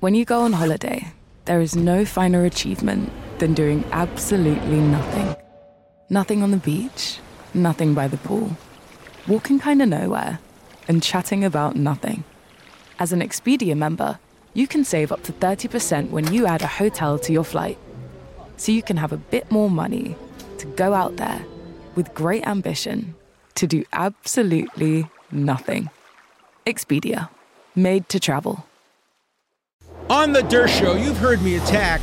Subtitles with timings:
[0.00, 1.12] When you go on holiday,
[1.44, 5.36] there is no finer achievement than doing absolutely nothing.
[6.08, 7.18] Nothing on the beach,
[7.52, 8.56] nothing by the pool,
[9.28, 10.38] walking kind of nowhere,
[10.88, 12.24] and chatting about nothing.
[12.98, 14.18] As an Expedia member,
[14.54, 17.76] you can save up to 30% when you add a hotel to your flight.
[18.56, 20.16] So you can have a bit more money
[20.56, 21.44] to go out there
[21.94, 23.14] with great ambition
[23.56, 25.90] to do absolutely nothing.
[26.64, 27.28] Expedia,
[27.76, 28.64] made to travel.
[30.10, 32.00] On the Dershow, Show, you've heard me attack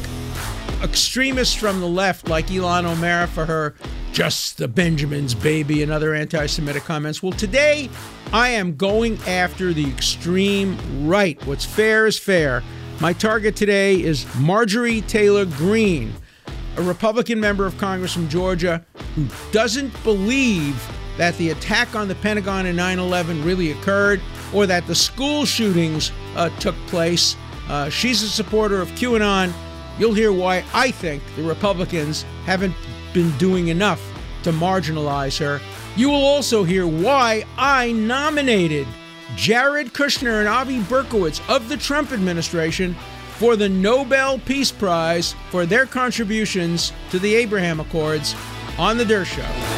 [0.81, 3.75] extremists from the left like Ilhan Omar for her
[4.13, 7.21] just the Benjamin's baby and other anti Semitic comments.
[7.21, 7.89] Well, today
[8.31, 11.45] I am going after the extreme right.
[11.45, 12.63] What's fair is fair.
[13.01, 16.13] My target today is Marjorie Taylor Greene,
[16.77, 20.81] a Republican member of Congress from Georgia who doesn't believe
[21.17, 24.21] that the attack on the Pentagon in 9 11 really occurred
[24.53, 27.35] or that the school shootings uh, took place.
[27.69, 29.53] Uh, she's a supporter of QAnon.
[29.99, 32.75] You'll hear why I think the Republicans haven't
[33.13, 34.01] been doing enough
[34.43, 35.59] to marginalize her.
[35.95, 38.87] You will also hear why I nominated
[39.35, 42.95] Jared Kushner and Avi Berkowitz of the Trump administration
[43.37, 48.35] for the Nobel Peace Prize for their contributions to the Abraham Accords
[48.77, 49.76] on The Dershow.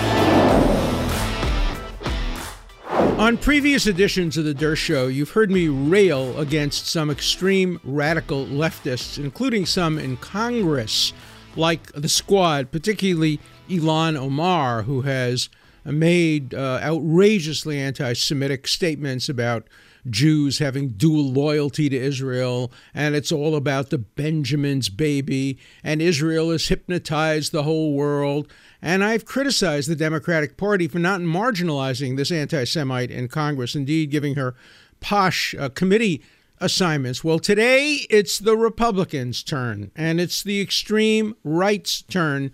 [3.20, 9.22] On previous editions of The Dershow, you've heard me rail against some extreme radical leftists,
[9.22, 11.12] including some in Congress,
[11.58, 15.50] like the squad, particularly Ilhan Omar, who has
[15.84, 19.68] made uh, outrageously anti Semitic statements about
[20.10, 26.52] Jews having dual loyalty to Israel, and it's all about the Benjamin's baby, and Israel
[26.52, 28.50] has hypnotized the whole world.
[28.82, 34.12] And I've criticized the Democratic Party for not marginalizing this anti Semite in Congress, indeed,
[34.12, 34.56] giving her
[35.00, 36.22] posh uh, committee
[36.62, 37.24] assignments.
[37.24, 42.52] Well, today it's the Republicans' turn, and it's the extreme right's turn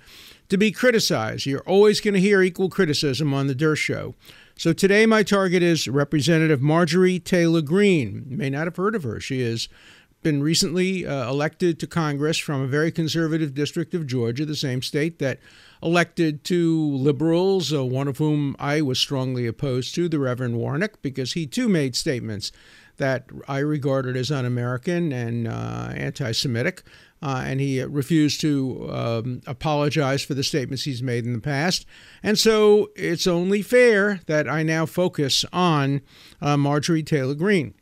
[0.49, 1.45] to be criticized.
[1.45, 3.75] You're always going to hear equal criticism on The Dershow.
[3.77, 4.15] Show.
[4.57, 8.25] So today, my target is Representative Marjorie Taylor Greene.
[8.29, 9.19] You may not have heard of her.
[9.19, 9.67] She has
[10.25, 14.81] been recently uh, elected to Congress from a very conservative district of Georgia, the same
[14.81, 15.37] state that
[15.83, 20.99] elected two liberals, uh, one of whom I was strongly opposed to, the Reverend Warnock,
[21.03, 22.51] because he too made statements
[22.97, 26.81] that I regarded as un American and uh, anti Semitic.
[27.21, 31.85] Uh, and he refused to um, apologize for the statements he's made in the past.
[32.23, 36.01] And so it's only fair that I now focus on
[36.41, 37.75] uh, Marjorie Taylor Greene.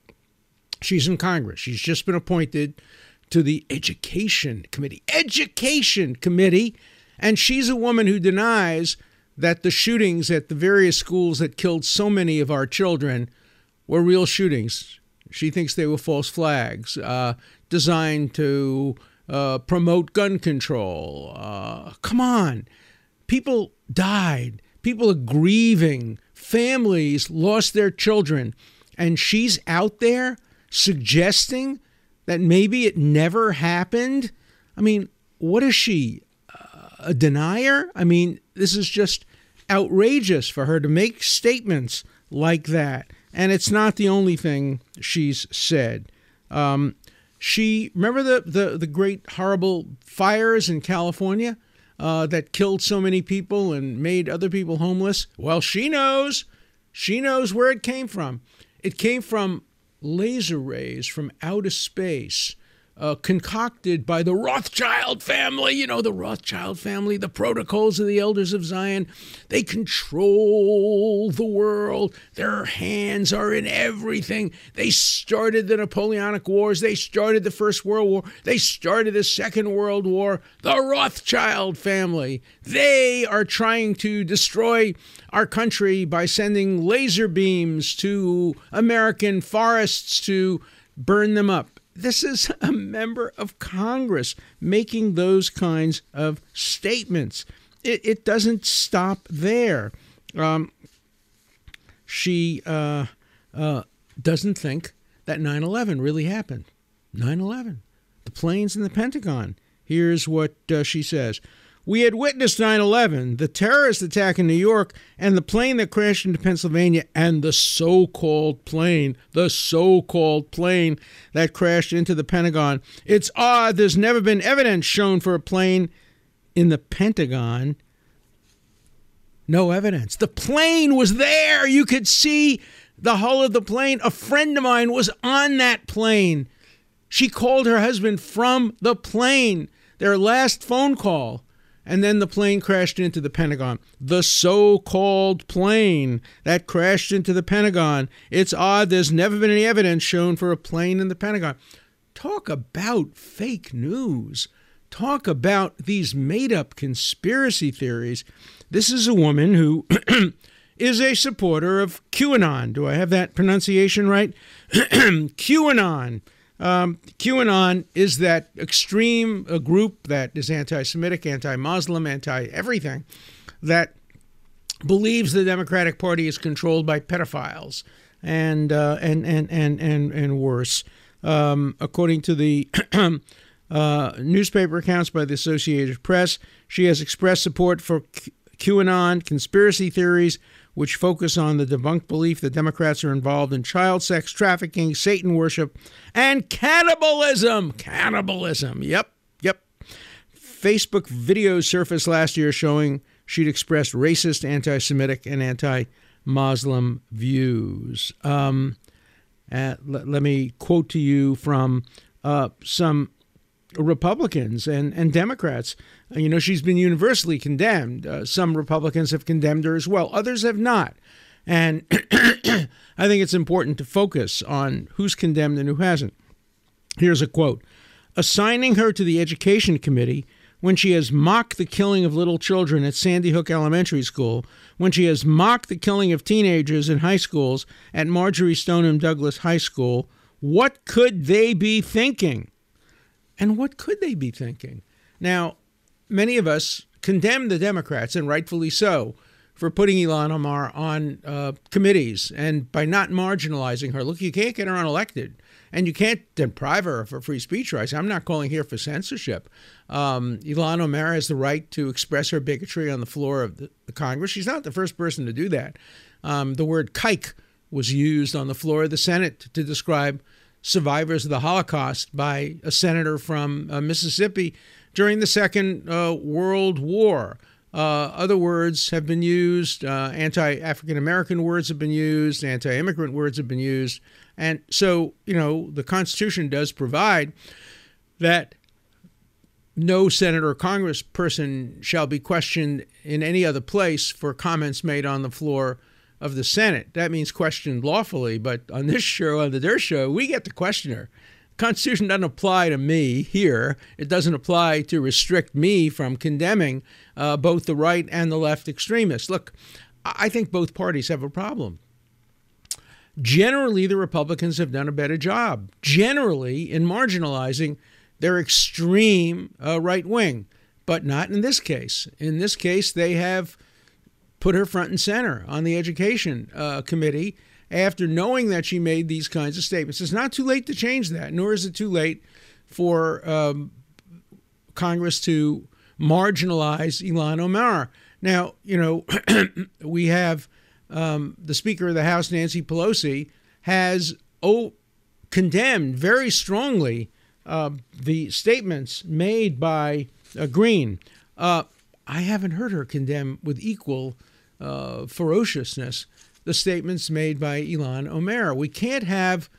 [0.84, 1.60] She's in Congress.
[1.60, 2.82] She's just been appointed
[3.30, 5.02] to the Education Committee.
[5.08, 6.76] Education Committee
[7.20, 8.98] and she's a woman who denies
[9.38, 13.30] that the shootings at the various schools that killed so many of our children
[13.88, 15.00] were real shootings.
[15.32, 17.36] She thinks they were false flags uh,
[17.70, 18.96] designed to
[19.28, 21.34] uh, promote gun control.
[21.36, 22.68] Uh, come on.
[23.26, 24.62] People died.
[24.82, 26.20] People are grieving.
[26.34, 28.54] Families lost their children.
[28.98, 30.38] And she's out there
[30.74, 31.80] suggesting
[32.26, 34.32] that maybe it never happened.
[34.76, 36.24] I mean, what is she?
[37.04, 37.90] a denier?
[37.96, 39.26] I mean, this is just
[39.70, 43.08] outrageous for her to make statements like that.
[43.34, 46.12] And it's not the only thing she's said.
[46.50, 46.96] Um,
[47.40, 51.58] she remember the, the the great horrible fires in California
[52.00, 55.28] uh, that killed so many people and made other people homeless.
[55.38, 56.46] Well, she knows.
[56.92, 58.42] She knows where it came from.
[58.82, 59.64] It came from
[60.04, 62.56] laser rays from outer space
[62.98, 65.74] uh, concocted by the Rothschild family.
[65.74, 69.08] You know, the Rothschild family, the protocols of the elders of Zion.
[69.50, 72.14] They control the world.
[72.36, 74.52] Their hands are in everything.
[74.76, 76.82] They started the Napoleonic Wars.
[76.82, 78.24] They started the First World War.
[78.44, 80.42] They started the Second World War.
[80.62, 82.42] The Rothschild family.
[82.62, 84.94] They are trying to destroy
[85.32, 90.62] our country by sending laser beams to American forests to
[90.96, 91.73] burn them up.
[91.96, 97.46] This is a member of Congress making those kinds of statements.
[97.84, 99.92] It, it doesn't stop there.
[100.36, 100.72] Um,
[102.06, 103.08] she uh,
[103.54, 103.84] uh,
[104.20, 104.94] doesn't think
[105.26, 106.66] that 9 11 really happened.
[107.14, 107.82] 9 11.
[108.26, 109.56] The planes in the Pentagon.
[109.84, 111.42] Here's what uh, she says
[111.86, 115.92] we had witnessed 9 11, the terrorist attack in New York, and the plane that
[115.92, 120.98] crashed into Pennsylvania, and the so called plane, the so called plane
[121.34, 122.82] that crashed into the Pentagon.
[123.06, 125.90] It's odd there's never been evidence shown for a plane
[126.56, 127.76] in the Pentagon.
[129.46, 130.16] No evidence.
[130.16, 131.68] The plane was there.
[131.68, 132.62] You could see
[132.98, 134.00] the hull of the plane.
[134.02, 136.48] A friend of mine was on that plane.
[137.10, 141.44] She called her husband from the plane, their last phone call.
[141.86, 143.80] And then the plane crashed into the Pentagon.
[144.00, 148.10] The so called plane that crashed into the Pentagon.
[148.32, 151.56] It's odd there's never been any evidence shown for a plane in the Pentagon.
[152.16, 154.48] Talk about fake news.
[154.90, 158.24] Talk about these made up conspiracy theories.
[158.70, 159.88] This is a woman who
[160.78, 162.74] is a supporter of QAnon.
[162.74, 164.34] Do I have that pronunciation right?
[164.72, 166.22] QAnon.
[166.64, 173.04] Um, QAnon is that extreme group that is anti Semitic, anti Muslim, anti everything
[173.62, 173.96] that
[174.88, 177.84] believes the Democratic Party is controlled by pedophiles
[178.22, 180.86] and, uh, and, and, and, and, and worse.
[181.22, 182.70] Um, according to the
[183.70, 186.40] uh, newspaper accounts by the Associated Press,
[186.70, 188.04] she has expressed support for
[188.58, 190.40] QAnon conspiracy theories
[190.74, 195.36] which focus on the debunked belief that Democrats are involved in child sex trafficking, Satan
[195.36, 195.78] worship,
[196.14, 197.72] and cannibalism.
[197.74, 198.82] Cannibalism.
[198.82, 199.12] Yep,
[199.42, 199.62] yep.
[200.36, 205.86] Facebook videos surfaced last year showing she'd expressed racist, anti Semitic, and anti
[206.26, 208.12] Muslim views.
[208.24, 208.78] Um,
[209.52, 211.84] uh, let, let, me quote to you from
[212.24, 213.12] uh, some
[213.78, 215.76] Republicans and, and Democrats.
[216.16, 218.06] Uh, you know, she's been universally condemned.
[218.06, 220.96] Uh, some Republicans have condemned her as well, others have not.
[221.46, 226.14] And I think it's important to focus on who's condemned and who hasn't.
[226.98, 227.64] Here's a quote
[228.16, 230.26] Assigning her to the Education Committee
[230.62, 234.46] when she has mocked the killing of little children at Sandy Hook Elementary School,
[234.78, 239.40] when she has mocked the killing of teenagers in high schools at Marjory Stoneman Douglas
[239.40, 240.10] High School,
[240.40, 242.50] what could they be thinking?
[243.44, 244.84] And what could they be thinking?
[245.20, 245.58] Now,
[246.08, 249.16] many of us condemn the Democrats, and rightfully so,
[249.54, 254.02] for putting Ilhan Omar on uh, committees and by not marginalizing her.
[254.02, 255.34] Look, you can't get her unelected,
[255.74, 257.92] and you can't deprive her of her free speech rights.
[257.92, 259.50] I'm not calling here for censorship.
[259.90, 263.70] Um, Ilhan Omar has the right to express her bigotry on the floor of the,
[263.88, 264.32] the Congress.
[264.32, 265.76] She's not the first person to do that.
[266.24, 267.34] Um, the word kike
[267.70, 270.24] was used on the floor of the Senate to describe
[270.64, 274.56] survivors of the Holocaust by a senator from uh, Mississippi
[274.96, 277.38] during the Second uh, World War.
[277.74, 282.76] Uh, other words have been used, uh, anti African American words have been used, anti
[282.76, 284.00] immigrant words have been used.
[284.38, 287.34] And so, you know, the Constitution does provide
[288.20, 288.56] that
[289.76, 295.24] no senator or congressperson shall be questioned in any other place for comments made on
[295.24, 295.80] the floor
[296.24, 296.94] of the Senate.
[296.94, 300.94] That means questioned lawfully, but on this show, on the Dershow, we get to question
[300.94, 301.10] her.
[301.58, 303.78] Constitution doesn't apply to me here.
[303.98, 306.82] It doesn't apply to restrict me from condemning
[307.18, 309.30] uh, both the right and the left extremists.
[309.30, 309.52] Look,
[310.06, 311.80] I think both parties have a problem.
[313.22, 317.76] Generally, the Republicans have done a better job, generally, in marginalizing
[318.20, 320.48] their extreme uh, right wing,
[320.86, 322.08] but not in this case.
[322.18, 323.58] In this case, they have
[324.44, 327.34] put her front and center on the education uh, committee
[327.72, 330.02] after knowing that she made these kinds of statements.
[330.02, 332.22] It's not too late to change that, nor is it too late
[332.66, 333.72] for um,
[334.76, 335.66] Congress to
[335.98, 337.90] marginalize Ilhan Omar.
[338.22, 339.06] Now, you know,
[339.82, 340.50] we have
[340.90, 343.30] um, the Speaker of the House, Nancy Pelosi,
[343.62, 344.14] has
[344.44, 344.74] oh,
[345.30, 347.10] condemned very strongly
[347.46, 350.08] uh, the statements made by
[350.38, 351.00] uh, Greene.
[351.38, 351.64] Uh,
[352.06, 354.16] I haven't heard her condemn with equal
[354.64, 356.06] uh, ferociousness
[356.46, 358.54] the statements made by Ilhan Omar.
[358.54, 359.50] We can't have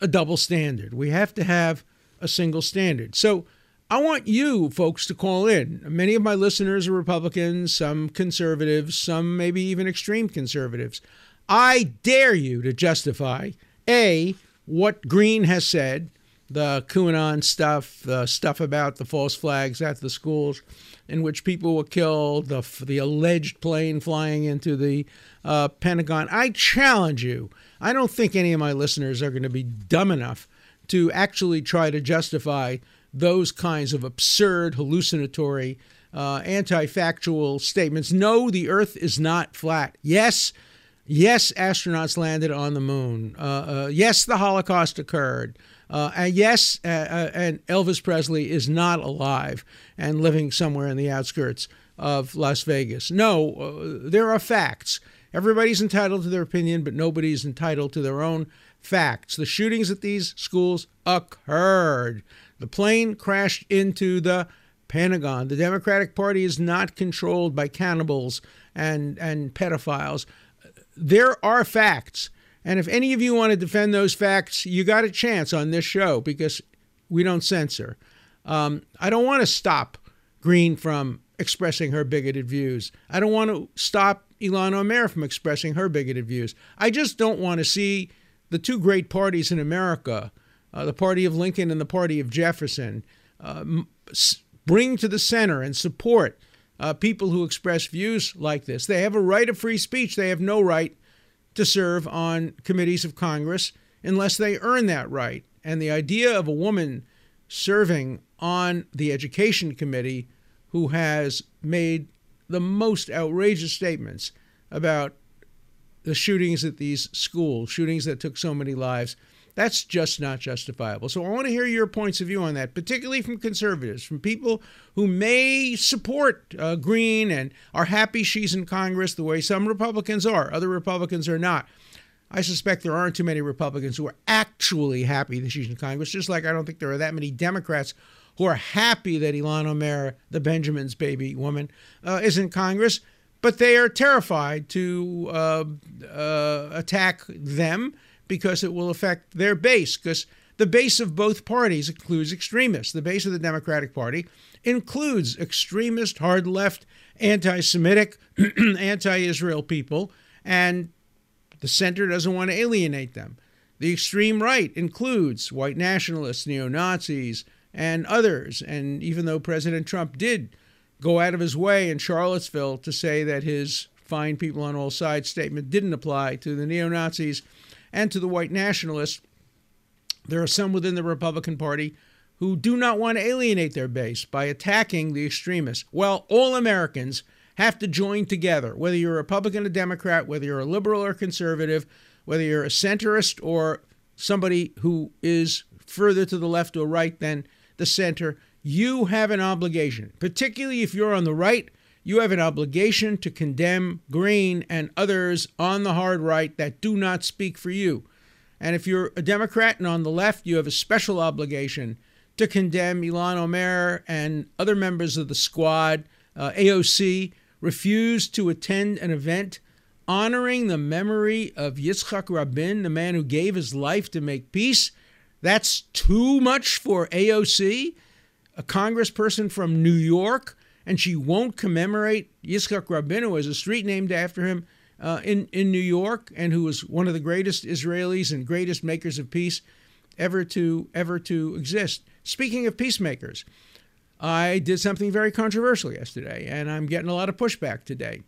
[0.00, 0.94] a double standard.
[0.94, 1.84] We have to have
[2.20, 3.14] a single standard.
[3.14, 3.44] So
[3.90, 5.82] I want you folks to call in.
[5.86, 11.00] Many of my listeners are Republicans, some conservatives, some maybe even extreme conservatives.
[11.48, 13.50] I dare you to justify
[13.88, 16.10] A, what Greene has said,
[16.52, 20.62] the QAnon stuff, the stuff about the false flags at the schools,
[21.08, 25.06] in which people were killed, the, the alleged plane flying into the
[25.44, 26.28] uh, Pentagon.
[26.30, 27.50] I challenge you.
[27.80, 30.48] I don't think any of my listeners are going to be dumb enough
[30.88, 32.78] to actually try to justify
[33.12, 35.78] those kinds of absurd, hallucinatory,
[36.14, 38.12] uh, anti factual statements.
[38.12, 39.96] No, the Earth is not flat.
[40.02, 40.52] Yes,
[41.06, 43.36] yes, astronauts landed on the moon.
[43.38, 45.58] Uh, uh yes, the Holocaust occurred.
[45.92, 49.62] Uh, and yes, uh, uh, and Elvis Presley is not alive
[49.98, 51.68] and living somewhere in the outskirts
[51.98, 53.10] of Las Vegas.
[53.10, 55.00] No, uh, there are facts.
[55.34, 58.46] Everybody's entitled to their opinion, but nobody's entitled to their own
[58.80, 59.36] facts.
[59.36, 62.22] The shootings at these schools occurred.
[62.58, 64.48] The plane crashed into the
[64.88, 65.48] Pentagon.
[65.48, 68.42] The Democratic Party is not controlled by cannibals
[68.74, 70.26] and, and pedophiles.
[70.96, 72.30] There are facts.
[72.64, 75.70] And if any of you want to defend those facts, you got a chance on
[75.70, 76.62] this show because
[77.08, 77.96] we don't censor.
[78.44, 79.98] Um, I don't want to stop
[80.40, 82.92] Greene from expressing her bigoted views.
[83.10, 86.54] I don't want to stop Ilhan Omar from expressing her bigoted views.
[86.78, 88.10] I just don't want to see
[88.50, 90.32] the two great parties in America,
[90.74, 93.04] uh, the party of Lincoln and the party of Jefferson,
[93.40, 93.64] uh,
[94.66, 96.38] bring to the center and support
[96.82, 98.86] uh, people who express views like this.
[98.86, 100.16] They have a right of free speech.
[100.16, 100.96] They have no right
[101.54, 103.72] to serve on committees of Congress
[104.02, 105.44] unless they earn that right.
[105.62, 107.06] And the idea of a woman
[107.46, 110.28] serving on the Education Committee
[110.70, 112.08] who has made
[112.48, 114.32] the most outrageous statements
[114.68, 115.14] about
[116.02, 119.14] the shootings at these schools, shootings that took so many lives.
[119.54, 121.08] That's just not justifiable.
[121.08, 124.18] So I want to hear your points of view on that, particularly from conservatives, from
[124.18, 124.62] people
[124.94, 130.24] who may support uh, Greene and are happy she's in Congress the way some Republicans
[130.24, 130.52] are.
[130.52, 131.68] Other Republicans are not.
[132.30, 136.10] I suspect there aren't too many Republicans who are actually happy that she's in Congress,
[136.10, 137.92] just like I don't think there are that many Democrats
[138.38, 141.70] who are happy that Ilhan Omar, the Benjamin's baby woman,
[142.02, 143.00] uh, is in Congress,
[143.42, 145.64] but they are terrified to uh,
[146.10, 147.94] uh, attack them
[148.32, 149.98] because it will affect their base.
[149.98, 150.24] Because
[150.56, 152.90] the base of both parties includes extremists.
[152.90, 154.26] The base of the Democratic Party
[154.64, 156.86] includes extremist, hard left,
[157.20, 158.16] anti Semitic,
[158.78, 160.10] anti Israel people,
[160.46, 160.88] and
[161.60, 163.36] the center doesn't want to alienate them.
[163.78, 168.62] The extreme right includes white nationalists, neo Nazis, and others.
[168.62, 170.56] And even though President Trump did
[171.02, 174.90] go out of his way in Charlottesville to say that his fine people on all
[174.90, 177.42] sides statement didn't apply to the neo Nazis
[177.92, 179.20] and to the white nationalists,
[180.26, 181.94] there are some within the Republican Party
[182.36, 185.84] who do not want to alienate their base by attacking the extremists.
[185.92, 187.22] Well, all Americans
[187.56, 191.14] have to join together, whether you're a Republican or Democrat, whether you're a liberal or
[191.14, 191.86] conservative,
[192.24, 193.82] whether you're a centrist or
[194.16, 197.46] somebody who is further to the left or right than
[197.76, 201.68] the center, you have an obligation, particularly if you're on the right,
[202.04, 206.96] you have an obligation to condemn Greene and others on the hard right that do
[206.96, 208.04] not speak for you.
[208.60, 211.98] And if you're a Democrat and on the left, you have a special obligation
[212.36, 216.04] to condemn Ilhan Omar and other members of the squad.
[216.34, 219.60] Uh, AOC refused to attend an event
[220.08, 224.90] honoring the memory of Yitzhak Rabin, the man who gave his life to make peace.
[225.40, 227.94] That's too much for AOC,
[228.56, 233.86] a congressperson from New York and she won't commemorate Yitzhak Rabin, who has a street
[233.86, 234.66] named after him
[235.00, 238.84] uh, in, in New York, and who was one of the greatest Israelis and greatest
[238.84, 239.60] makers of peace
[240.18, 242.02] ever to ever to exist.
[242.22, 243.44] Speaking of peacemakers,
[244.20, 248.22] I did something very controversial yesterday, and I'm getting a lot of pushback today.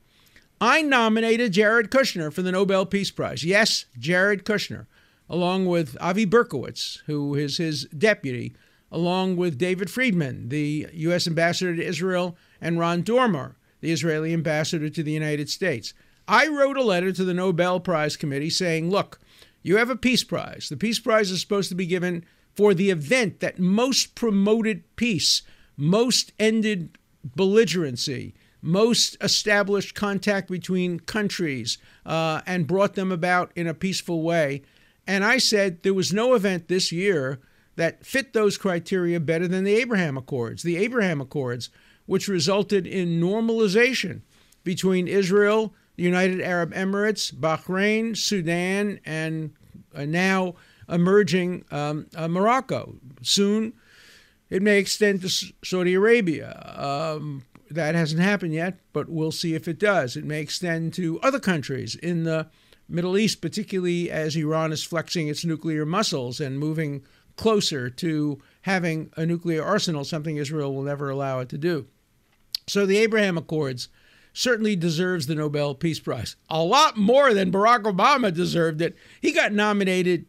[0.61, 3.45] I nominated Jared Kushner for the Nobel Peace Prize.
[3.45, 4.87] Yes, Jared Kushner,
[5.29, 8.55] along with Avi Berkowitz, who is his deputy,
[8.91, 11.27] along with David Friedman, the U.S.
[11.27, 15.95] ambassador to Israel, and Ron Dermer, the Israeli ambassador to the United States.
[16.27, 19.21] I wrote a letter to the Nobel Prize Committee saying, look,
[19.63, 20.69] you have a Peace Prize.
[20.71, 22.25] The Peace Prize is supposed to be given
[22.55, 25.43] for the event that most promoted peace,
[25.77, 26.97] most ended
[27.37, 34.63] belligerency, most established contact between countries, uh, and brought them about in a peaceful way.
[35.07, 37.41] And I said there was no event this year
[37.77, 40.63] that fit those criteria better than the Abraham Accords.
[40.63, 41.71] The Abraham Accords,
[42.07, 44.23] which resulted in normalization
[44.63, 49.53] between Israel, the United Arab Emirates, Bahrain, Sudan, and
[49.95, 50.55] now
[50.89, 52.97] emerging um, uh, Morocco.
[53.23, 53.73] Soon
[54.51, 55.29] it may extend to
[55.65, 56.75] Saudi Arabia.
[56.77, 60.17] Um, that hasn't happened yet, but we'll see if it does.
[60.17, 62.49] It may extend to other countries in the
[62.89, 67.03] Middle East, particularly as Iran is flexing its nuclear muscles and moving
[67.37, 71.87] closer to having a nuclear arsenal, something Israel will never allow it to do.
[72.67, 73.89] So the Abraham Accords
[74.33, 76.37] certainly deserves the Nobel Peace Prize.
[76.51, 78.97] A lot more than Barack Obama deserved it.
[79.21, 80.27] He got nominated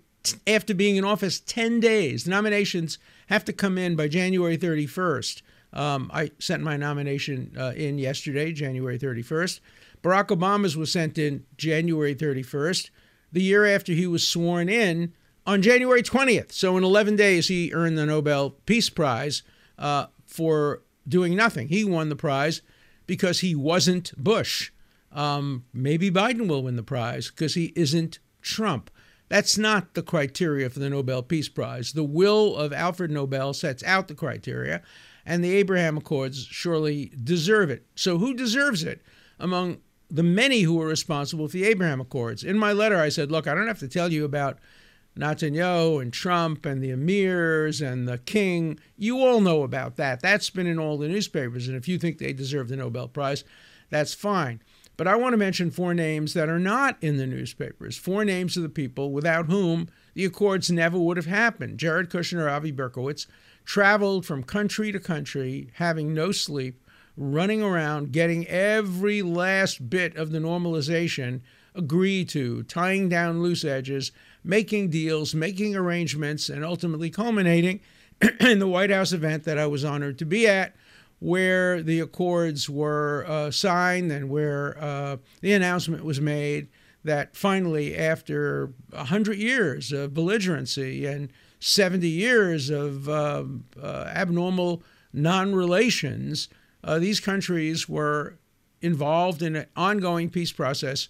[0.48, 2.28] after being in office 10 days.
[2.28, 2.98] Nominations
[3.28, 5.42] have to come in by January 31st.
[5.74, 9.60] Um, I sent my nomination uh, in yesterday, January 31st.
[10.02, 12.90] Barack Obama's was sent in January 31st.
[13.32, 15.14] The year after he was sworn in,
[15.46, 16.52] on January 20th.
[16.52, 19.44] So in 11 days, he earned the Nobel Peace Prize
[19.78, 21.68] uh, for doing nothing.
[21.68, 22.62] He won the prize
[23.06, 24.72] because he wasn't Bush.
[25.12, 28.90] Um, maybe Biden will win the prize because he isn't Trump.
[29.30, 31.94] That's not the criteria for the Nobel Peace Prize.
[31.94, 34.82] The will of Alfred Nobel sets out the criteria,
[35.26, 37.88] and the Abraham Accords surely deserve it.
[37.96, 39.02] So, who deserves it
[39.40, 39.78] among
[40.12, 42.44] the many who were responsible for the Abraham Accords?
[42.44, 44.60] In my letter, I said, Look, I don't have to tell you about
[45.18, 48.80] Netanyahu and Trump and the emirs and the king.
[48.98, 50.22] You all know about that.
[50.22, 51.68] That's been in all the newspapers.
[51.68, 53.44] And if you think they deserve the Nobel Prize,
[53.90, 54.62] that's fine.
[54.98, 58.56] But I want to mention four names that are not in the newspapers, four names
[58.56, 61.78] of the people without whom the Accords never would have happened.
[61.78, 63.28] Jared Kushner, Avi Berkowitz
[63.66, 66.82] traveled from country to country, having no sleep,
[67.18, 71.42] running around, getting every last bit of the normalization
[71.74, 74.12] agreed to, tying down loose edges,
[74.46, 77.82] making deals, making arrangements, and ultimately culminating
[78.40, 80.76] in the White House event that I was honored to be at
[81.20, 86.68] where the accords were uh, signed and where uh, the announcement was made
[87.04, 93.44] that finally, after 100 years of belligerency and 70 years of uh,
[93.82, 94.84] uh abnormal
[95.14, 96.50] non relations,
[96.84, 98.38] uh, these countries were
[98.82, 101.08] involved in an ongoing peace process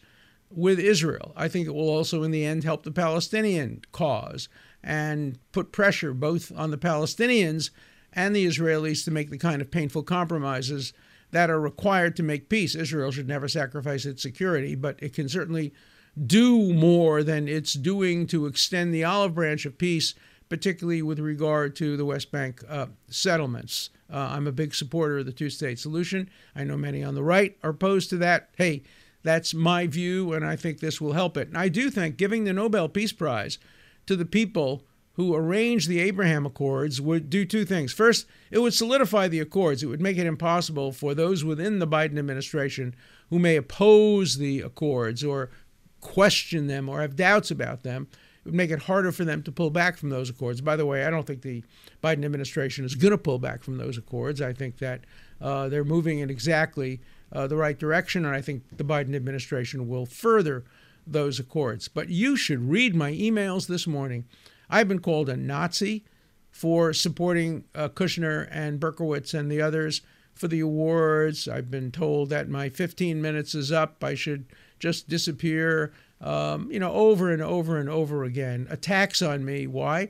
[0.50, 1.34] with Israel.
[1.36, 4.48] I think it will also, in the end, help the Palestinian cause
[4.84, 7.72] and put pressure both on the Palestinians
[8.14, 10.94] and the Israelis to make the kind of painful compromises
[11.32, 12.75] that are required to make peace.
[12.75, 15.74] Israel should never sacrifice its security, but it can certainly
[16.25, 20.14] do more than it's doing to extend the olive branch of peace,
[20.48, 23.90] particularly with regard to the West Bank uh, settlements.
[24.10, 26.30] Uh, I'm a big supporter of the two state solution.
[26.56, 28.50] I know many on the right are opposed to that.
[28.56, 28.84] Hey,
[29.25, 31.48] that's my view, and I think this will help it.
[31.48, 33.58] And I do think giving the Nobel Peace Prize
[34.05, 37.91] to the people who arranged the Abraham Accords would do two things.
[37.91, 39.82] First, it would solidify the Accords.
[39.82, 42.96] It would make it impossible for those within the Biden administration
[43.29, 45.50] who may oppose the Accords or
[46.01, 48.08] question them or have doubts about them.
[48.39, 50.62] It would make it harder for them to pull back from those accords.
[50.62, 51.63] By the way, I don't think the
[52.03, 54.39] Biden administration is going to pull back from those accords.
[54.39, 55.01] I think that
[55.41, 57.01] uh, they're moving in exactly
[57.32, 60.63] uh, the right direction, and I think the Biden administration will further
[61.08, 61.88] those accords.
[61.88, 64.25] But you should read my emails this morning
[64.70, 66.05] I've been called a Nazi
[66.51, 70.01] for supporting uh, Kushner and Berkowitz and the others
[70.34, 71.48] for the awards.
[71.48, 74.03] I've been told that my 15 minutes is up.
[74.03, 74.46] I should
[74.79, 75.94] just disappear.
[76.22, 78.68] Um, you know, over and over and over again.
[78.70, 79.68] Attacks on me.
[79.68, 80.09] Why?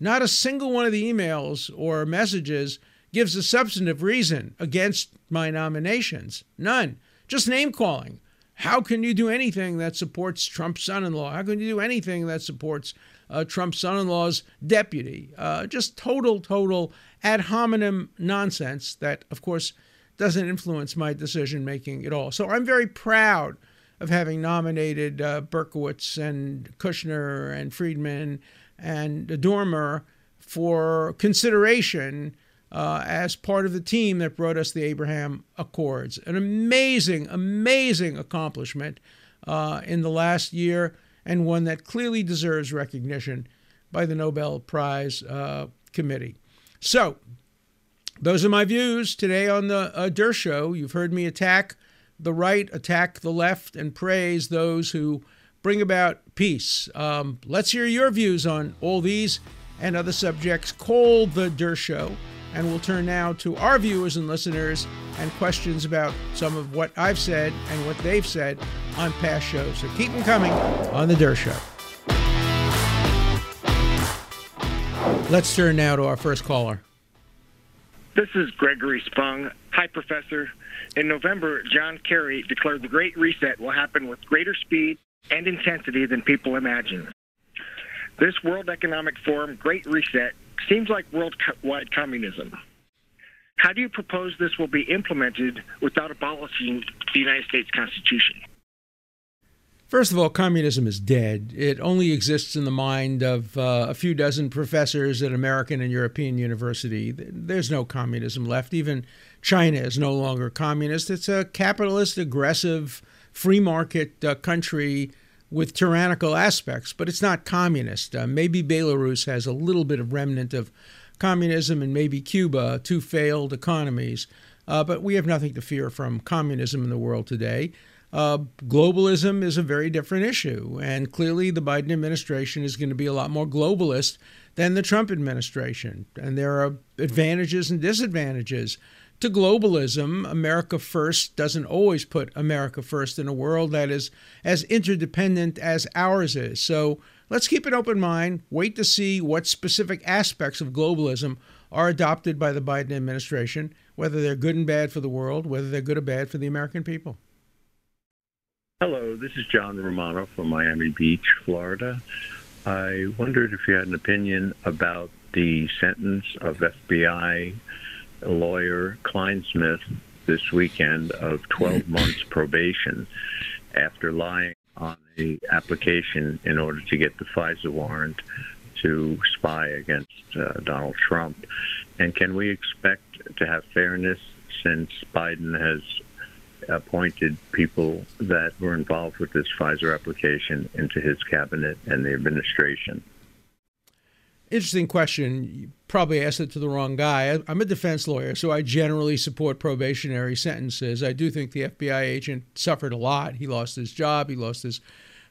[0.00, 2.78] Not a single one of the emails or messages
[3.14, 6.44] gives a substantive reason against my nominations.
[6.58, 6.98] None.
[7.26, 8.20] Just name calling.
[8.58, 11.32] How can you do anything that supports Trump's son in law?
[11.32, 12.94] How can you do anything that supports
[13.30, 15.30] uh, Trump's son in law's deputy.
[15.36, 19.72] Uh, just total, total ad hominem nonsense that, of course,
[20.16, 22.30] doesn't influence my decision making at all.
[22.30, 23.56] So I'm very proud
[24.00, 28.40] of having nominated uh, Berkowitz and Kushner and Friedman
[28.78, 30.02] and Dermer
[30.38, 32.36] for consideration
[32.74, 36.18] uh, as part of the team that brought us the Abraham Accords.
[36.26, 38.98] An amazing, amazing accomplishment
[39.46, 43.46] uh, in the last year and one that clearly deserves recognition
[43.92, 46.34] by the Nobel Prize uh, Committee.
[46.80, 47.16] So,
[48.20, 50.76] those are my views today on the uh, Dershow.
[50.76, 51.76] You've heard me attack
[52.18, 55.22] the right, attack the left, and praise those who
[55.62, 56.88] bring about peace.
[56.94, 59.38] Um, let's hear your views on all these
[59.80, 60.72] and other subjects.
[60.72, 62.14] Call the Dershow.
[62.54, 64.86] And we'll turn now to our viewers and listeners
[65.18, 68.58] and questions about some of what I've said and what they've said
[68.96, 69.76] on past shows.
[69.78, 71.60] So keep them coming on The Dershow.
[75.30, 76.80] Let's turn now to our first caller.
[78.14, 79.50] This is Gregory Spung.
[79.72, 80.48] Hi, Professor.
[80.96, 84.98] In November, John Kerry declared the Great Reset will happen with greater speed
[85.32, 87.10] and intensity than people imagine.
[88.20, 90.34] This World Economic Forum Great Reset
[90.68, 92.52] seems like worldwide communism.
[93.56, 98.36] How do you propose this will be implemented without abolishing the United States Constitution?
[99.86, 101.52] First of all, communism is dead.
[101.56, 105.92] It only exists in the mind of uh, a few dozen professors at American and
[105.92, 107.12] European university.
[107.12, 108.74] There's no communism left.
[108.74, 109.06] Even
[109.40, 111.10] China is no longer communist.
[111.10, 115.12] It's a capitalist, aggressive, free market uh, country
[115.54, 118.14] with tyrannical aspects, but it's not communist.
[118.16, 120.72] Uh, maybe Belarus has a little bit of remnant of
[121.18, 124.26] communism, and maybe Cuba, two failed economies.
[124.66, 127.72] Uh, but we have nothing to fear from communism in the world today.
[128.12, 132.94] Uh, globalism is a very different issue, and clearly the Biden administration is going to
[132.94, 134.18] be a lot more globalist
[134.56, 136.06] than the Trump administration.
[136.16, 138.78] And there are advantages and disadvantages
[139.20, 144.10] to globalism, America First doesn't always put America first in a world that is
[144.44, 146.60] as interdependent as ours is.
[146.60, 147.00] So
[147.30, 151.36] let's keep an open mind, wait to see what specific aspects of globalism
[151.72, 155.70] are adopted by the Biden administration, whether they're good and bad for the world, whether
[155.70, 157.16] they're good or bad for the American people.
[158.80, 162.02] Hello, this is John Romano from Miami Beach, Florida.
[162.66, 167.54] I wondered if you had an opinion about the sentence of FBI
[168.26, 169.80] lawyer Clinesmith
[170.26, 173.06] this weekend of 12 months probation
[173.74, 178.16] after lying on the application in order to get the FISA warrant
[178.82, 181.46] to spy against uh, Donald Trump.
[181.98, 184.18] And can we expect to have fairness
[184.62, 185.82] since Biden has
[186.68, 193.02] appointed people that were involved with this FISA application into his cabinet and the administration?
[194.54, 195.42] Interesting question.
[195.52, 197.40] You probably asked it to the wrong guy.
[197.48, 201.02] I'm a defense lawyer, so I generally support probationary sentences.
[201.02, 203.34] I do think the FBI agent suffered a lot.
[203.34, 204.80] He lost his job, he lost his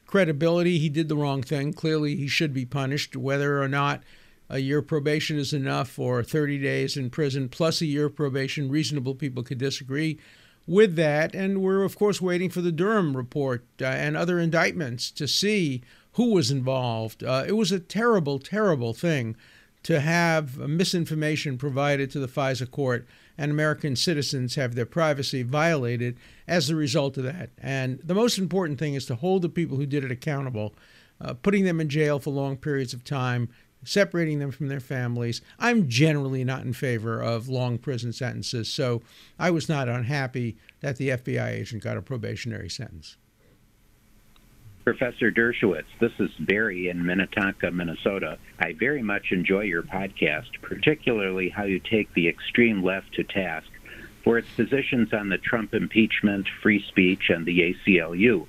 [0.06, 0.78] credibility.
[0.78, 1.72] He did the wrong thing.
[1.72, 4.02] Clearly, he should be punished, whether or not
[4.50, 8.70] a year probation is enough or 30 days in prison plus a year probation.
[8.70, 10.18] Reasonable people could disagree
[10.66, 11.34] with that.
[11.34, 15.82] And we're, of course, waiting for the Durham report uh, and other indictments to see
[16.14, 17.22] who was involved.
[17.22, 19.36] Uh, it was a terrible, terrible thing
[19.82, 26.16] to have misinformation provided to the FISA court and American citizens have their privacy violated
[26.46, 27.50] as a result of that.
[27.58, 30.74] And the most important thing is to hold the people who did it accountable,
[31.20, 33.48] uh, putting them in jail for long periods of time,
[33.84, 35.42] separating them from their families.
[35.58, 39.02] I'm generally not in favor of long prison sentences, so
[39.38, 43.16] I was not unhappy that the FBI agent got a probationary sentence.
[44.84, 48.36] Professor Dershowitz, this is Barry in Minnetonka, Minnesota.
[48.58, 53.66] I very much enjoy your podcast, particularly how you take the extreme left to task
[54.22, 58.46] for its positions on the Trump impeachment, free speech, and the ACLU.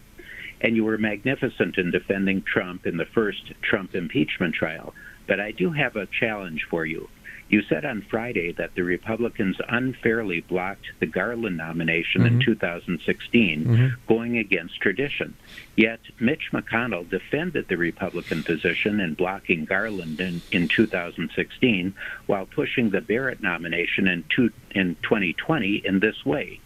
[0.60, 4.94] And you were magnificent in defending Trump in the first Trump impeachment trial.
[5.28, 7.08] But I do have a challenge for you.
[7.48, 12.40] You said on Friday that the Republicans unfairly blocked the Garland nomination mm-hmm.
[12.40, 13.88] in 2016, mm-hmm.
[14.08, 15.36] going against tradition.
[15.76, 21.94] Yet Mitch McConnell defended the Republican position in blocking Garland in, in 2016
[22.26, 26.60] while pushing the Barrett nomination in, two, in 2020 in this way.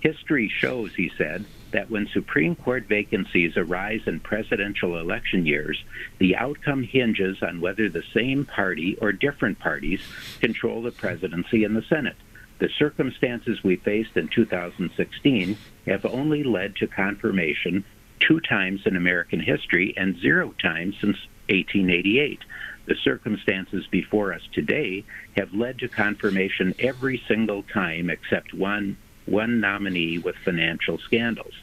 [0.00, 5.82] History shows, he said, that when Supreme Court vacancies arise in presidential election years,
[6.18, 10.00] the outcome hinges on whether the same party or different parties
[10.40, 12.16] control the presidency and the Senate.
[12.58, 15.56] The circumstances we faced in 2016
[15.86, 17.84] have only led to confirmation
[18.20, 21.16] two times in American history and zero times since
[21.48, 22.40] 1888.
[22.86, 25.04] The circumstances before us today
[25.36, 28.96] have led to confirmation every single time except one
[29.30, 31.54] one nominee with financial scandals.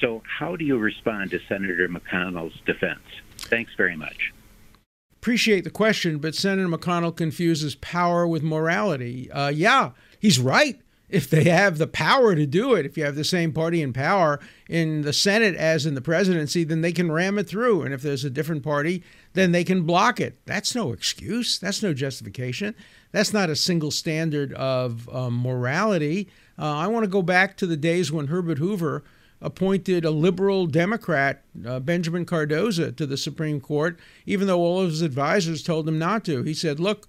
[0.00, 3.00] So, how do you respond to Senator McConnell's defense?
[3.38, 4.32] Thanks very much.
[5.20, 9.30] Appreciate the question, but Senator McConnell confuses power with morality.
[9.30, 10.80] Uh, yeah, he's right.
[11.10, 13.92] If they have the power to do it, if you have the same party in
[13.92, 17.82] power in the Senate as in the presidency, then they can ram it through.
[17.82, 20.38] And if there's a different party, then they can block it.
[20.46, 21.58] That's no excuse.
[21.58, 22.74] That's no justification.
[23.12, 26.28] That's not a single standard of um, morality.
[26.58, 29.02] Uh, I want to go back to the days when Herbert Hoover
[29.42, 34.90] appointed a liberal Democrat, uh, Benjamin Cardozo, to the Supreme Court, even though all of
[34.90, 36.42] his advisors told him not to.
[36.42, 37.08] He said, Look,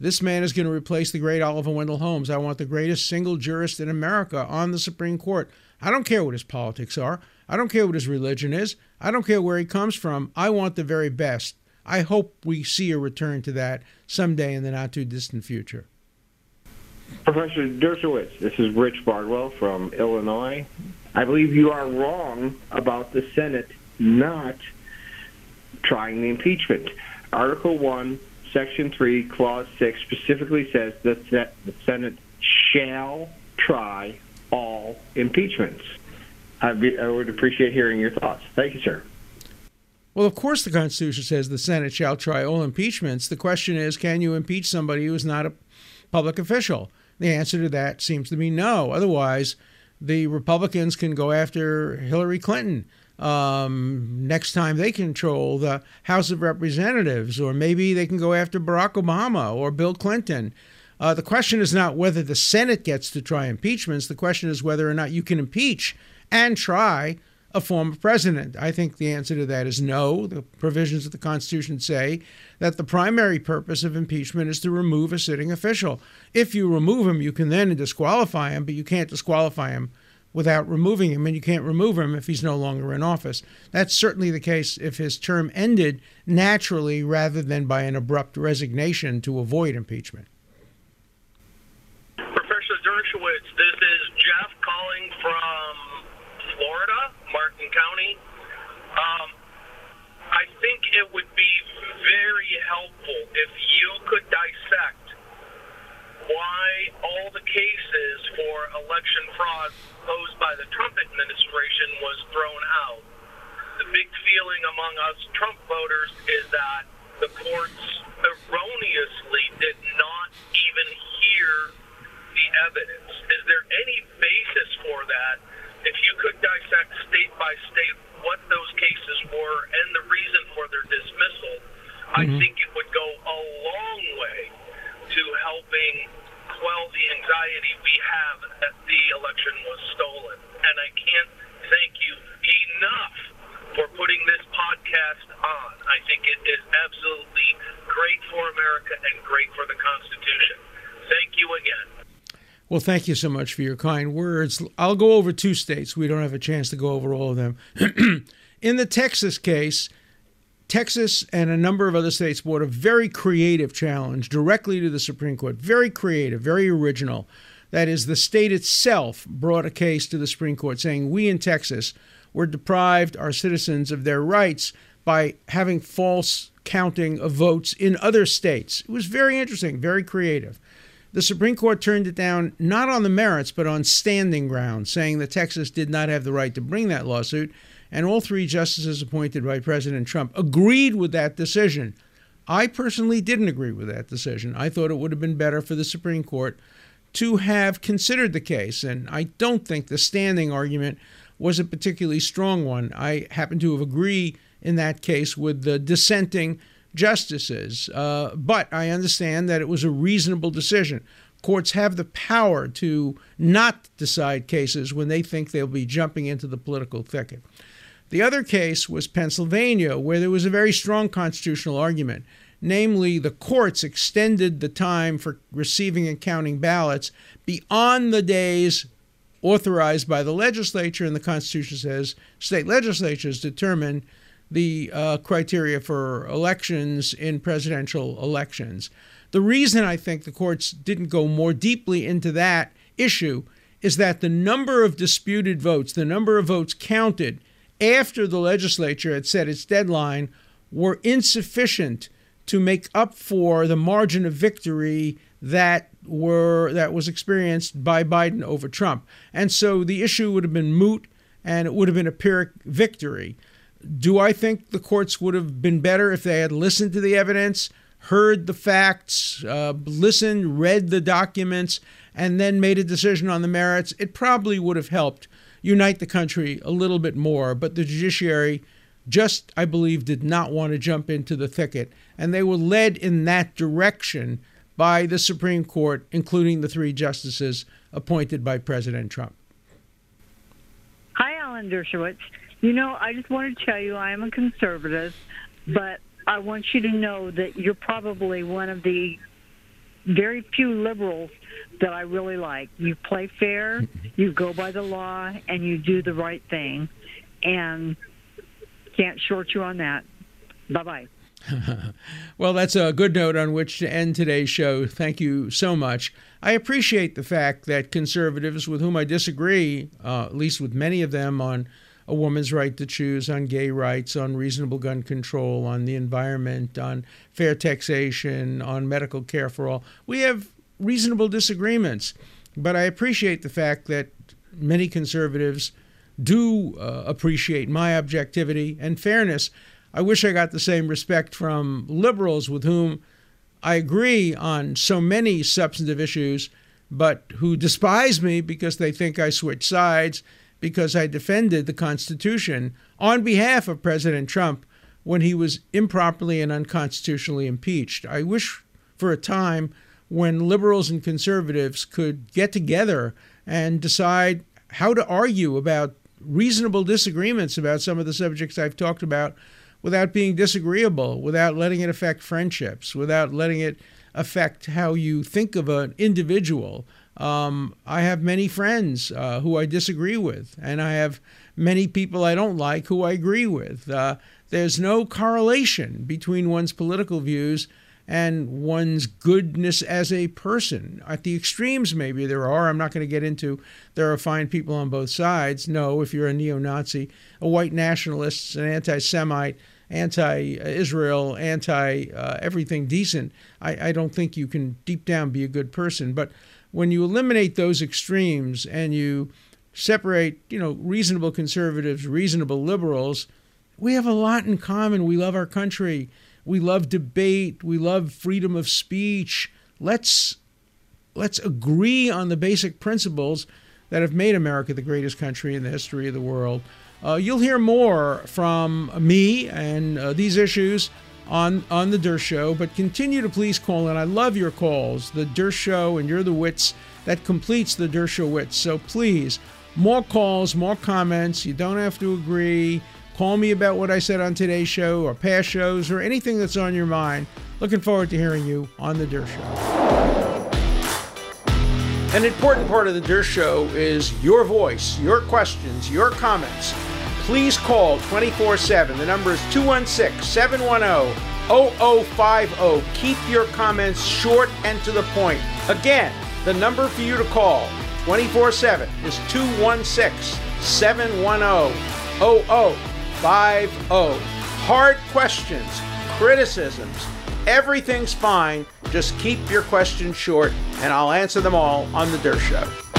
[0.00, 2.30] this man is going to replace the great Oliver Wendell Holmes.
[2.30, 5.50] I want the greatest single jurist in America on the Supreme Court.
[5.82, 7.20] I don't care what his politics are.
[7.48, 8.76] I don't care what his religion is.
[9.00, 10.32] I don't care where he comes from.
[10.34, 11.56] I want the very best.
[11.84, 15.86] I hope we see a return to that someday in the not too distant future.
[17.24, 20.66] Professor Dershowitz, this is Rich Bardwell from Illinois.
[21.14, 24.56] I believe you are wrong about the Senate not
[25.82, 26.88] trying the impeachment.
[27.32, 28.18] Article 1,
[28.52, 34.18] Section 3, Clause 6 specifically says that the Senate shall try
[34.50, 35.84] all impeachments.
[36.78, 38.42] Be, I would appreciate hearing your thoughts.
[38.54, 39.02] Thank you, sir.
[40.14, 43.28] Well, of course, the Constitution says the Senate shall try all impeachments.
[43.28, 45.52] The question is can you impeach somebody who is not a
[46.10, 46.90] public official?
[47.18, 48.92] The answer to that seems to be no.
[48.92, 49.56] Otherwise,
[50.00, 52.86] the Republicans can go after Hillary Clinton
[53.20, 58.58] um, next time they control the House of Representatives, or maybe they can go after
[58.58, 60.54] Barack Obama or Bill Clinton.
[60.98, 64.06] Uh, the question is not whether the Senate gets to try impeachments.
[64.06, 65.96] The question is whether or not you can impeach
[66.30, 67.18] and try
[67.52, 68.56] a former president?
[68.58, 70.26] I think the answer to that is no.
[70.26, 72.20] The provisions of the Constitution say
[72.58, 76.00] that the primary purpose of impeachment is to remove a sitting official.
[76.32, 79.90] If you remove him, you can then disqualify him, but you can't disqualify him
[80.32, 83.42] without removing him, and you can't remove him if he's no longer in office.
[83.72, 89.20] That's certainly the case if his term ended naturally rather than by an abrupt resignation
[89.22, 90.28] to avoid impeachment.
[92.16, 95.76] Professor Dershowitz, this is Jeff calling from
[96.56, 97.00] Florida.
[97.32, 98.18] Martin County.
[98.90, 99.28] Um,
[100.30, 101.52] I think it would be
[102.02, 105.06] very helpful if you could dissect
[106.26, 106.66] why
[107.02, 109.70] all the cases for election fraud
[110.04, 113.04] posed by the Trump administration was thrown out.
[113.80, 116.84] The big feeling among us Trump voters is that
[117.20, 117.84] the courts
[118.20, 120.88] erroneously did not even
[121.20, 121.52] hear
[122.32, 123.12] the evidence.
[123.28, 125.36] Is there any basis for that?
[125.84, 130.68] If you could dissect state by state what those cases were and the reason for
[130.68, 131.56] their dismissal,
[132.12, 132.36] I mm-hmm.
[132.36, 134.40] think it would go a long way
[135.08, 136.19] to helping
[136.60, 140.38] quell the anxiety we have that the election was stolen.
[140.60, 141.32] And I can't
[141.72, 142.14] thank you
[142.76, 143.16] enough
[143.74, 145.70] for putting this podcast on.
[145.88, 147.50] I think it is absolutely
[147.88, 150.56] great for America and great for the Constitution.
[151.08, 151.86] Thank you again.
[152.68, 154.62] Well, thank you so much for your kind words.
[154.78, 155.96] I'll go over two states.
[155.96, 157.56] We don't have a chance to go over all of them.
[158.62, 159.88] In the Texas case,
[160.70, 165.00] Texas and a number of other states brought a very creative challenge directly to the
[165.00, 165.56] Supreme Court.
[165.56, 167.26] Very creative, very original.
[167.72, 171.40] That is, the state itself brought a case to the Supreme Court saying we in
[171.40, 171.92] Texas
[172.32, 174.72] were deprived our citizens of their rights
[175.04, 178.82] by having false counting of votes in other states.
[178.82, 180.60] It was very interesting, very creative.
[181.12, 185.18] The Supreme Court turned it down not on the merits, but on standing grounds, saying
[185.18, 187.52] that Texas did not have the right to bring that lawsuit.
[187.92, 191.94] And all three justices appointed by President Trump agreed with that decision.
[192.46, 194.54] I personally didn't agree with that decision.
[194.56, 196.58] I thought it would have been better for the Supreme Court
[197.14, 198.84] to have considered the case.
[198.84, 200.98] And I don't think the standing argument
[201.38, 202.92] was a particularly strong one.
[202.94, 206.60] I happen to have agreed in that case with the dissenting
[206.94, 207.88] justices.
[207.90, 211.04] Uh, but I understand that it was a reasonable decision.
[211.42, 216.46] Courts have the power to not decide cases when they think they'll be jumping into
[216.46, 217.42] the political thicket.
[218.10, 222.24] The other case was Pennsylvania, where there was a very strong constitutional argument.
[222.60, 227.10] Namely, the courts extended the time for receiving and counting ballots
[227.46, 228.86] beyond the days
[229.42, 234.04] authorized by the legislature, and the Constitution says state legislatures determine
[234.50, 238.90] the uh, criteria for elections in presidential elections.
[239.30, 243.44] The reason I think the courts didn't go more deeply into that issue
[243.80, 247.40] is that the number of disputed votes, the number of votes counted
[247.80, 250.30] after the legislature had set its deadline,
[250.70, 252.08] were insufficient
[252.46, 258.42] to make up for the margin of victory that were that was experienced by Biden
[258.42, 259.06] over Trump.
[259.32, 261.06] And so the issue would have been moot
[261.44, 263.36] and it would have been a Pyrrhic victory.
[263.98, 267.16] Do I think the courts would have been better if they had listened to the
[267.16, 267.70] evidence,
[268.04, 271.80] heard the facts, uh, listened, read the documents,
[272.14, 273.94] and then made a decision on the merits?
[273.98, 275.28] It probably would have helped
[275.62, 277.54] unite the country a little bit more.
[277.54, 278.62] But the judiciary
[279.08, 281.92] just, I believe, did not want to jump into the thicket.
[282.16, 284.40] And they were led in that direction
[284.76, 289.34] by the Supreme Court, including the three justices appointed by President Trump.
[291.14, 292.18] Hi, Alan Dershowitz.
[292.60, 295.14] You know, I just want to tell you I am a conservative,
[295.66, 299.18] but I want you to know that you're probably one of the
[300.06, 301.30] very few liberals
[301.80, 302.68] that I really like.
[302.78, 303.86] You play fair,
[304.16, 306.88] you go by the law, and you do the right thing.
[307.42, 307.96] And
[308.96, 310.04] can't short you on that.
[310.68, 311.08] Bye bye.
[312.38, 314.86] well, that's a good note on which to end today's show.
[314.86, 316.12] Thank you so much.
[316.42, 321.02] I appreciate the fact that conservatives with whom I disagree, uh, at least with many
[321.02, 321.66] of them, on
[322.10, 326.76] a woman's right to choose, on gay rights, on reasonable gun control, on the environment,
[326.76, 330.48] on fair taxation, on medical care for all, we have
[330.80, 332.14] reasonable disagreements.
[332.56, 334.08] But I appreciate the fact that
[334.52, 335.70] many conservatives
[336.20, 339.50] do uh, appreciate my objectivity and fairness.
[339.94, 343.02] I wish I got the same respect from liberals with whom
[343.62, 346.50] I agree on so many substantive issues,
[346.90, 350.24] but who despise me because they think I switch sides
[350.60, 354.64] because I defended the Constitution on behalf of President Trump
[355.02, 358.04] when he was improperly and unconstitutionally impeached.
[358.06, 358.62] I wish
[358.96, 359.72] for a time
[360.08, 363.14] when liberals and conservatives could get together
[363.46, 369.02] and decide how to argue about reasonable disagreements about some of the subjects I've talked
[369.02, 369.34] about
[369.82, 373.80] without being disagreeable, without letting it affect friendships, without letting it
[374.14, 376.86] affect how you think of an individual.
[377.16, 381.20] Um, I have many friends uh, who I disagree with, and I have
[381.56, 383.90] many people I don't like who I agree with.
[383.90, 384.16] Uh,
[384.50, 387.68] there's no correlation between one's political views
[388.10, 391.00] and one's goodness as a person.
[391.06, 392.68] At the extremes, maybe there are.
[392.68, 393.60] I'm not going to get into
[393.94, 395.68] there are fine people on both sides.
[395.68, 397.08] No, if you're a neo Nazi,
[397.40, 399.56] a white nationalist, an anti Semite,
[399.90, 403.30] anti-Israel, anti uh, everything decent,
[403.62, 406.12] I, I don't think you can deep down be a good person.
[406.12, 406.32] But
[406.72, 409.30] when you eliminate those extremes and you
[409.72, 413.26] separate, you know, reasonable conservatives, reasonable liberals,
[413.78, 415.04] we have a lot in common.
[415.04, 416.10] We love our country.
[416.44, 417.64] We love debate.
[417.64, 419.52] We love freedom of speech.
[419.78, 420.36] Let's
[421.14, 423.46] let's agree on the basic principles
[423.88, 426.62] that have made America the greatest country in the history of the world.
[427.04, 430.90] Uh, you'll hear more from me and uh, these issues
[431.30, 432.20] on on the Dershow.
[432.20, 433.96] Show, but continue to please call in.
[433.96, 435.10] I love your calls.
[435.10, 438.56] The Dershow Show and you're the wits that completes the Dershow Show wits.
[438.56, 439.38] So please,
[439.76, 441.46] more calls, more comments.
[441.46, 442.82] You don't have to agree.
[443.16, 446.56] Call me about what I said on today's show or past shows or anything that's
[446.56, 447.26] on your mind.
[447.60, 449.26] Looking forward to hearing you on the Dershow.
[449.26, 449.90] Show.
[452.16, 456.74] An important part of the Dershow Show is your voice, your questions, your comments.
[457.24, 458.98] Please call 24 7.
[458.98, 461.14] The number is 216 710
[461.48, 462.82] 0050.
[462.94, 465.40] Keep your comments short and to the point.
[465.68, 466.12] Again,
[466.44, 467.68] the number for you to call
[468.04, 471.72] 24 7 is 216 710
[472.18, 474.20] 0050.
[474.66, 475.80] Hard questions,
[476.18, 477.06] criticisms,
[477.46, 478.66] everything's fine.
[478.90, 482.64] Just keep your questions short, and I'll answer them all on The Dershow.
[482.64, 482.89] Show.